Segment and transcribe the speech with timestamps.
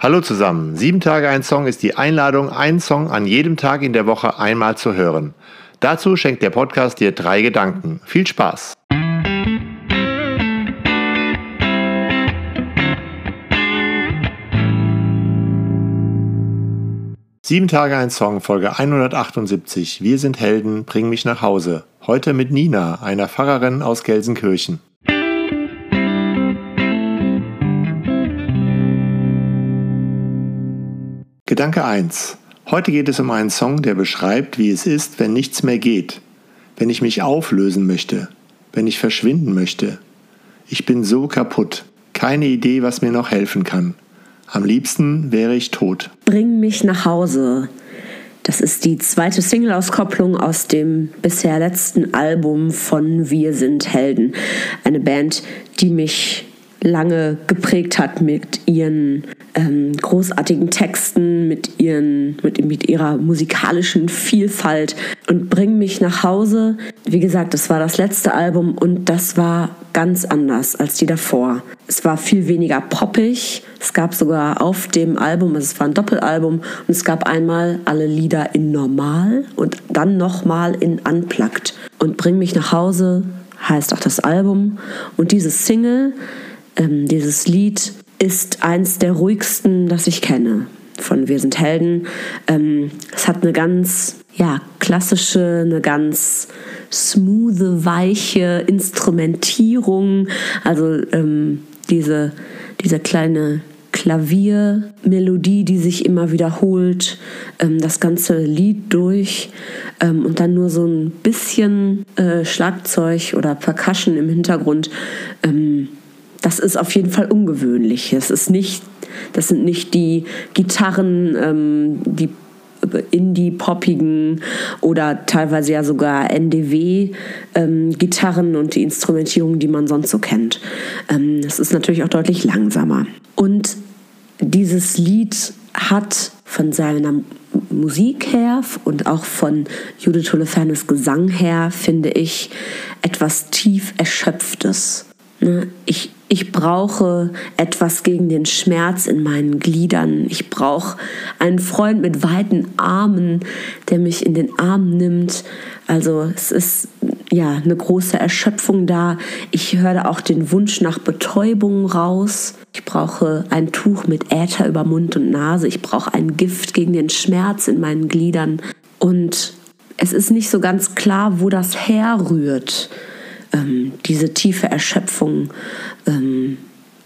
[0.00, 0.76] Hallo zusammen.
[0.76, 4.38] Sieben Tage ein Song ist die Einladung, einen Song an jedem Tag in der Woche
[4.38, 5.34] einmal zu hören.
[5.80, 8.00] Dazu schenkt der Podcast dir drei Gedanken.
[8.04, 8.74] Viel Spaß!
[17.42, 20.00] Sieben Tage ein Song, Folge 178.
[20.00, 21.82] Wir sind Helden, bring mich nach Hause.
[22.06, 24.78] Heute mit Nina, einer Pfarrerin aus Gelsenkirchen.
[31.58, 32.36] Gedanke 1.
[32.70, 36.20] Heute geht es um einen Song, der beschreibt, wie es ist, wenn nichts mehr geht,
[36.76, 38.28] wenn ich mich auflösen möchte,
[38.72, 39.98] wenn ich verschwinden möchte.
[40.68, 43.96] Ich bin so kaputt, keine Idee, was mir noch helfen kann.
[44.46, 46.10] Am liebsten wäre ich tot.
[46.26, 47.68] Bring mich nach Hause.
[48.44, 54.36] Das ist die zweite Single-Auskopplung aus dem bisher letzten Album von Wir sind Helden.
[54.84, 55.42] Eine Band,
[55.80, 56.47] die mich
[56.80, 59.24] lange geprägt hat mit ihren
[59.54, 64.94] ähm, großartigen Texten, mit, ihren, mit, mit ihrer musikalischen Vielfalt
[65.28, 66.76] und Bring mich nach Hause.
[67.04, 71.62] Wie gesagt, das war das letzte Album und das war ganz anders als die davor.
[71.88, 73.62] Es war viel weniger poppig.
[73.80, 77.80] Es gab sogar auf dem Album, also es war ein Doppelalbum, und es gab einmal
[77.84, 81.74] alle Lieder in Normal und dann nochmal in Unplugged.
[81.98, 83.24] Und Bring mich nach Hause
[83.68, 84.78] heißt auch das Album.
[85.16, 86.12] Und diese Single
[86.78, 90.66] ähm, dieses Lied ist eins der ruhigsten, das ich kenne
[91.00, 92.06] von Wir sind Helden.
[92.46, 96.48] Ähm, es hat eine ganz ja, klassische, eine ganz
[96.92, 100.28] smooth, weiche Instrumentierung.
[100.64, 102.32] Also ähm, diese,
[102.80, 103.60] diese kleine
[103.92, 107.18] Klaviermelodie, die sich immer wiederholt,
[107.58, 109.50] ähm, das ganze Lied durch
[110.00, 114.90] ähm, und dann nur so ein bisschen äh, Schlagzeug oder Percussion im Hintergrund.
[115.42, 115.88] Ähm,
[116.40, 118.12] das ist auf jeden Fall ungewöhnlich.
[118.12, 118.82] Es ist nicht,
[119.32, 122.28] das sind nicht die Gitarren, ähm, die
[123.10, 124.42] Indie-poppigen
[124.80, 130.60] oder teilweise ja sogar NDW-Gitarren ähm, und die Instrumentierung, die man sonst so kennt.
[131.08, 133.06] Ähm, das ist natürlich auch deutlich langsamer.
[133.34, 133.76] Und
[134.40, 137.14] dieses Lied hat von seiner
[137.70, 139.64] Musik her und auch von
[139.98, 142.50] Judith Holofernes Gesang her, finde ich,
[143.02, 145.06] etwas tief Erschöpftes.
[145.40, 145.66] Ne?
[145.84, 150.26] Ich ich brauche etwas gegen den Schmerz in meinen Gliedern.
[150.28, 150.98] Ich brauche
[151.38, 153.40] einen Freund mit weiten Armen,
[153.88, 155.44] der mich in den Arm nimmt.
[155.86, 156.88] Also es ist
[157.32, 159.16] ja eine große Erschöpfung da.
[159.52, 162.54] Ich höre auch den Wunsch nach Betäubung raus.
[162.74, 165.66] Ich brauche ein Tuch mit Äther über Mund und Nase.
[165.66, 168.60] Ich brauche ein Gift gegen den Schmerz in meinen Gliedern.
[168.98, 169.54] Und
[169.96, 172.90] es ist nicht so ganz klar, wo das herrührt
[173.52, 175.50] ähm, diese tiefe Erschöpfung,
[176.06, 176.58] ähm,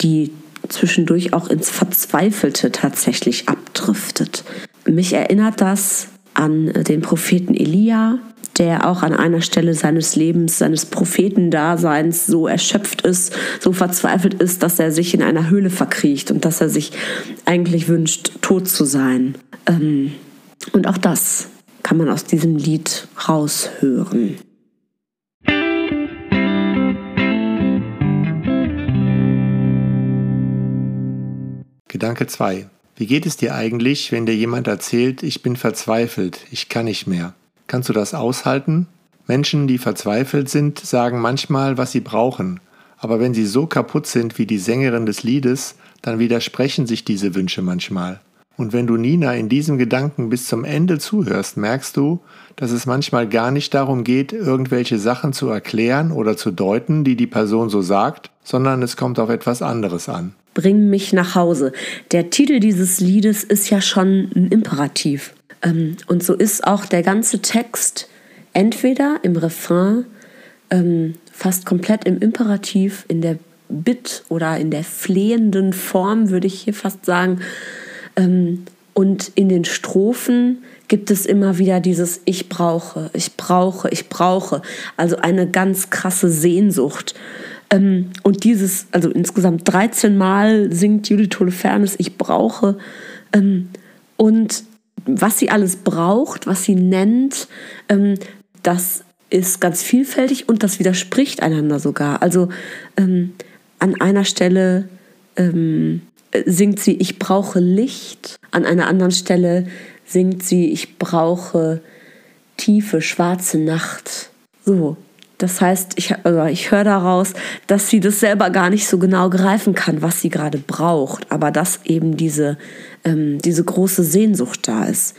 [0.00, 0.32] die
[0.68, 4.44] zwischendurch auch ins Verzweifelte tatsächlich abdriftet.
[4.84, 8.18] Mich erinnert das an den Propheten Elia,
[8.58, 14.62] der auch an einer Stelle seines Lebens, seines Prophetendaseins so erschöpft ist, so verzweifelt ist,
[14.62, 16.92] dass er sich in einer Höhle verkriecht und dass er sich
[17.44, 19.34] eigentlich wünscht, tot zu sein.
[19.66, 20.12] Ähm,
[20.72, 21.48] und auch das
[21.82, 24.36] kann man aus diesem Lied raushören.
[31.96, 32.66] Gedanke 2.
[32.96, 37.06] Wie geht es dir eigentlich, wenn dir jemand erzählt, ich bin verzweifelt, ich kann nicht
[37.06, 37.32] mehr?
[37.68, 38.86] Kannst du das aushalten?
[39.26, 42.60] Menschen, die verzweifelt sind, sagen manchmal, was sie brauchen.
[42.98, 47.34] Aber wenn sie so kaputt sind wie die Sängerin des Liedes, dann widersprechen sich diese
[47.34, 48.20] Wünsche manchmal.
[48.58, 52.20] Und wenn du Nina in diesem Gedanken bis zum Ende zuhörst, merkst du,
[52.56, 57.16] dass es manchmal gar nicht darum geht, irgendwelche Sachen zu erklären oder zu deuten, die
[57.16, 60.34] die Person so sagt, sondern es kommt auf etwas anderes an.
[60.56, 61.72] Bring mich nach Hause.
[62.12, 65.34] Der Titel dieses Liedes ist ja schon ein Imperativ.
[65.60, 68.08] Ähm, und so ist auch der ganze Text
[68.54, 70.06] entweder im Refrain
[70.70, 76.62] ähm, fast komplett im Imperativ, in der Bitt oder in der flehenden Form, würde ich
[76.62, 77.42] hier fast sagen.
[78.16, 78.64] Ähm,
[78.94, 84.62] und in den Strophen gibt es immer wieder dieses Ich brauche, ich brauche, ich brauche.
[84.96, 87.14] Also eine ganz krasse Sehnsucht.
[87.70, 92.78] Ähm, und dieses, also insgesamt 13 Mal singt Judith Holofernes Ich brauche.
[93.32, 93.68] Ähm,
[94.16, 94.64] und
[95.04, 97.48] was sie alles braucht, was sie nennt,
[97.88, 98.14] ähm,
[98.62, 102.22] das ist ganz vielfältig und das widerspricht einander sogar.
[102.22, 102.48] Also
[102.96, 103.34] ähm,
[103.78, 104.88] an einer Stelle
[105.36, 106.02] ähm,
[106.44, 109.66] singt sie Ich brauche Licht, an einer anderen Stelle
[110.04, 111.80] singt sie Ich brauche
[112.56, 114.30] tiefe, schwarze Nacht.
[114.64, 114.96] So,
[115.38, 117.34] Das heißt, ich, also ich höre daraus,
[117.66, 121.50] dass sie das selber gar nicht so genau greifen kann, was sie gerade braucht, aber
[121.50, 122.56] dass eben diese,
[123.04, 125.14] ähm, diese große Sehnsucht da ist.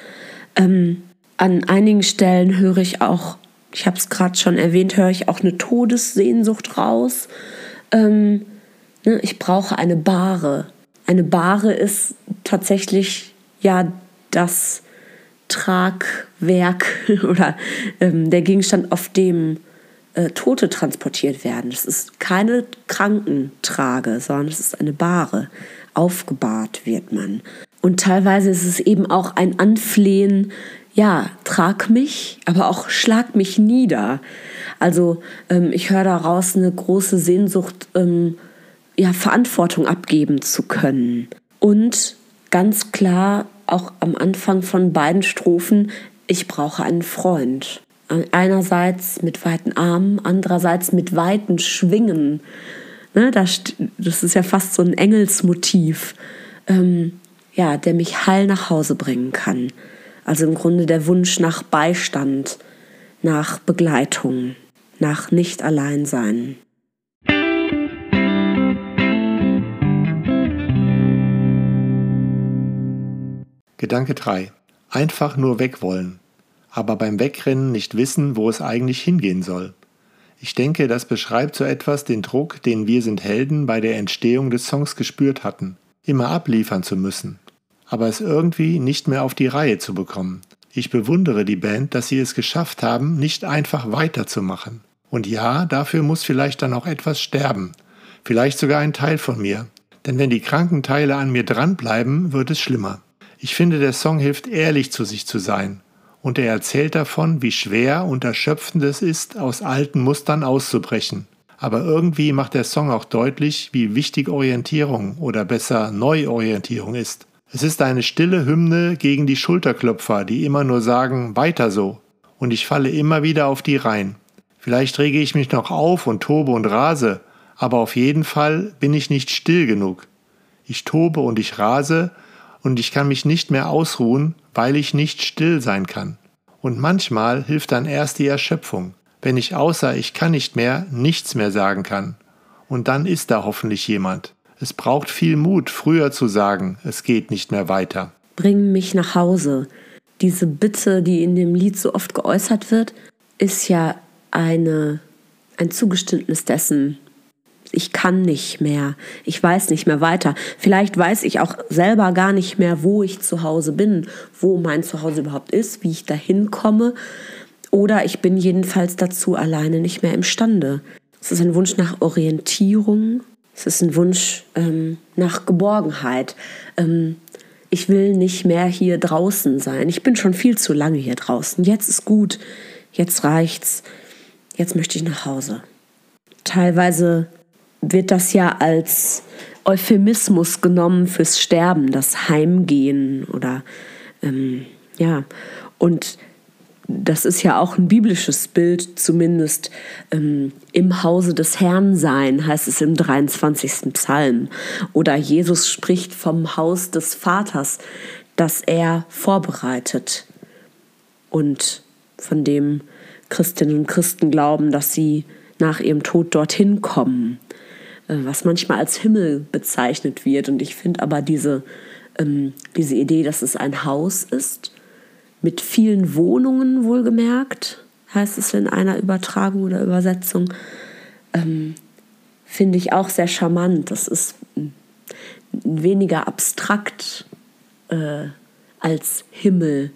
[0.55, 1.03] Ähm,
[1.37, 3.37] an einigen Stellen höre ich auch,
[3.71, 7.27] ich habe es gerade schon erwähnt, höre ich auch eine Todessehnsucht raus.
[7.91, 8.45] Ähm,
[9.05, 10.65] ne, ich brauche eine Bahre.
[11.05, 13.91] Eine Bahre ist tatsächlich ja
[14.31, 14.81] das
[15.47, 16.87] Tragwerk
[17.23, 17.55] oder
[17.99, 19.57] ähm, der Gegenstand, auf dem
[20.17, 21.71] äh, Tote transportiert werden.
[21.71, 25.47] Es ist keine Krankentrage, sondern es ist eine Bahre.
[25.93, 27.41] Aufgebahrt wird man.
[27.81, 30.51] Und teilweise ist es eben auch ein Anflehen,
[30.93, 34.19] ja, trag mich, aber auch schlag mich nieder.
[34.79, 38.39] Also ähm, ich höre daraus eine große Sehnsucht, ähm,
[38.97, 41.27] ja, Verantwortung abgeben zu können.
[41.59, 42.15] Und
[42.49, 45.91] ganz klar auch am Anfang von beiden Strophen,
[46.25, 47.81] ich brauche einen Freund.
[48.31, 52.41] Einerseits mit weiten Armen, andererseits mit weiten Schwingen.
[53.13, 53.61] Ne, das,
[53.97, 56.15] das ist ja fast so ein Engelsmotiv,
[56.67, 57.19] ähm,
[57.53, 59.73] ja, der mich heil nach Hause bringen kann.
[60.23, 62.57] Also im Grunde der Wunsch nach Beistand,
[63.21, 64.55] nach Begleitung,
[64.99, 66.55] nach Nicht-Alleinsein.
[73.77, 74.51] Gedanke 3.
[74.89, 76.19] Einfach nur weg wollen
[76.77, 79.73] aber beim Wegrennen nicht wissen, wo es eigentlich hingehen soll.
[80.39, 84.51] Ich denke, das beschreibt so etwas den Druck, den wir sind Helden bei der Entstehung
[84.51, 87.39] des Songs gespürt hatten, immer abliefern zu müssen,
[87.87, 90.41] aber es irgendwie nicht mehr auf die Reihe zu bekommen.
[90.71, 94.81] Ich bewundere die Band, dass sie es geschafft haben, nicht einfach weiterzumachen.
[95.09, 97.71] Und ja, dafür muss vielleicht dann auch etwas sterben,
[98.23, 99.65] vielleicht sogar ein Teil von mir,
[100.05, 103.01] denn wenn die kranken Teile an mir dranbleiben, wird es schlimmer.
[103.39, 105.81] Ich finde, der Song hilft ehrlich zu sich zu sein
[106.21, 111.27] und er erzählt davon, wie schwer und erschöpfend es ist, aus alten Mustern auszubrechen.
[111.57, 117.25] Aber irgendwie macht der Song auch deutlich, wie wichtig Orientierung oder besser Neuorientierung ist.
[117.51, 121.99] Es ist eine stille Hymne gegen die Schulterklopfer, die immer nur sagen, weiter so.
[122.37, 124.15] Und ich falle immer wieder auf die rein.
[124.59, 127.21] Vielleicht rege ich mich noch auf und tobe und rase,
[127.55, 130.07] aber auf jeden Fall bin ich nicht still genug.
[130.65, 132.11] Ich tobe und ich rase
[132.61, 136.17] und ich kann mich nicht mehr ausruhen, weil ich nicht still sein kann.
[136.61, 141.35] Und manchmal hilft dann erst die Erschöpfung, wenn ich außer ich kann nicht mehr nichts
[141.35, 142.15] mehr sagen kann.
[142.67, 144.33] Und dann ist da hoffentlich jemand.
[144.59, 148.11] Es braucht viel Mut, früher zu sagen, es geht nicht mehr weiter.
[148.35, 149.67] Bring mich nach Hause.
[150.21, 152.95] Diese Bitte, die in dem Lied so oft geäußert wird,
[153.37, 153.95] ist ja
[154.31, 154.99] eine,
[155.57, 156.97] ein Zugeständnis dessen,
[157.71, 160.35] ich kann nicht mehr, ich weiß nicht mehr weiter.
[160.57, 164.07] Vielleicht weiß ich auch selber gar nicht mehr, wo ich zu Hause bin,
[164.39, 166.93] wo mein Zuhause überhaupt ist, wie ich da hinkomme.
[167.71, 170.81] Oder ich bin jedenfalls dazu alleine nicht mehr imstande.
[171.21, 173.21] Es ist ein Wunsch nach Orientierung,
[173.55, 176.35] es ist ein Wunsch ähm, nach Geborgenheit.
[176.77, 177.17] Ähm,
[177.69, 179.89] ich will nicht mehr hier draußen sein.
[179.89, 181.63] Ich bin schon viel zu lange hier draußen.
[181.63, 182.39] Jetzt ist gut,
[182.93, 183.83] jetzt reicht's,
[184.55, 185.61] jetzt möchte ich nach Hause.
[186.45, 187.27] Teilweise
[187.81, 189.23] wird das ja als
[189.65, 193.63] Euphemismus genommen fürs Sterben, das Heimgehen oder
[194.21, 194.65] ähm,
[194.97, 195.23] ja.
[195.77, 196.17] Und
[196.87, 199.71] das ist ja auch ein biblisches Bild, zumindest
[200.11, 203.93] ähm, im Hause des Herrn sein, heißt es im 23.
[203.93, 204.47] Psalm.
[204.93, 207.79] Oder Jesus spricht vom Haus des Vaters,
[208.37, 210.25] das er vorbereitet
[211.29, 211.83] und
[212.17, 212.81] von dem
[213.29, 215.25] Christinnen und Christen glauben, dass sie
[215.59, 217.39] nach ihrem Tod dorthin kommen.
[218.07, 220.49] Äh, was manchmal als Himmel bezeichnet wird.
[220.49, 221.63] Und ich finde aber diese,
[222.17, 224.71] ähm, diese Idee, dass es ein Haus ist,
[225.41, 227.83] mit vielen Wohnungen wohlgemerkt,
[228.13, 230.51] heißt es in einer Übertragung oder Übersetzung,
[231.33, 231.75] ähm,
[232.45, 233.91] finde ich auch sehr charmant.
[233.91, 234.35] Das ist
[235.51, 237.25] weniger abstrakt
[237.89, 238.27] äh,
[238.79, 239.91] als Himmel.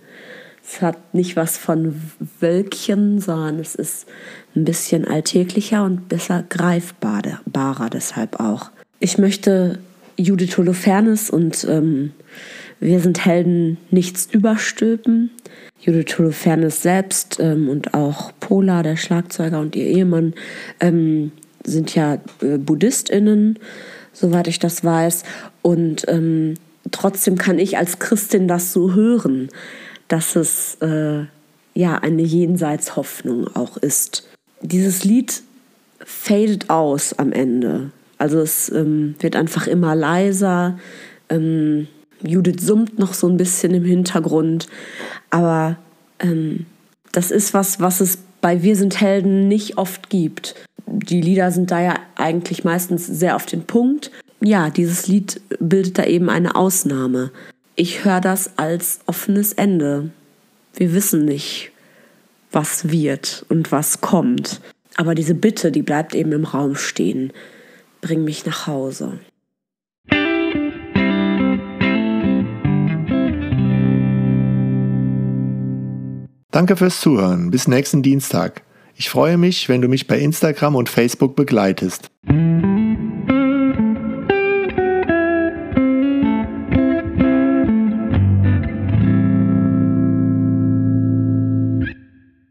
[0.74, 1.96] Es hat nicht was von
[2.40, 4.08] Wölkchen, sondern es ist
[4.56, 8.72] ein bisschen alltäglicher und besser greifbarer deshalb auch.
[9.00, 9.80] Ich möchte
[10.16, 12.13] Judith Holofernes und ähm,
[12.80, 15.32] Wir sind Helden nichts überstülpen.
[15.82, 20.34] Judith Holofernes selbst ähm, und auch Pola, der Schlagzeuger und ihr Ehemann,
[20.80, 21.34] ähm,
[21.66, 23.60] sind ja äh, BuddhistInnen,
[24.13, 25.24] soweit ich das weiß.
[25.62, 26.54] Und ähm,
[26.92, 29.50] trotzdem kann ich als Christin das so hören,
[30.12, 31.25] dass es äh,
[31.74, 34.27] ja eine Jenseitshoffnung auch ist
[34.62, 35.41] dieses Lied
[36.00, 37.91] fadet aus am Ende.
[38.18, 40.77] Also es ähm, wird einfach immer leiser.
[41.30, 41.88] Ähm,
[42.22, 44.68] Judith summt noch so ein bisschen im Hintergrund.
[45.30, 45.77] Aber
[46.20, 46.65] ähm,
[47.12, 50.56] das ist was, was es bei Wir sind Helden nicht oft gibt.
[50.86, 54.12] Die Lieder sind da ja eigentlich meistens sehr auf den Punkt.
[54.44, 57.32] Ja, dieses Lied bildet da eben eine Ausnahme.
[57.81, 60.11] Ich höre das als offenes Ende.
[60.75, 61.71] Wir wissen nicht,
[62.51, 64.61] was wird und was kommt.
[64.97, 67.33] Aber diese Bitte, die bleibt eben im Raum stehen.
[68.01, 69.13] Bring mich nach Hause.
[76.51, 77.50] Danke fürs Zuhören.
[77.50, 78.61] Bis nächsten Dienstag.
[78.93, 82.11] Ich freue mich, wenn du mich bei Instagram und Facebook begleitest.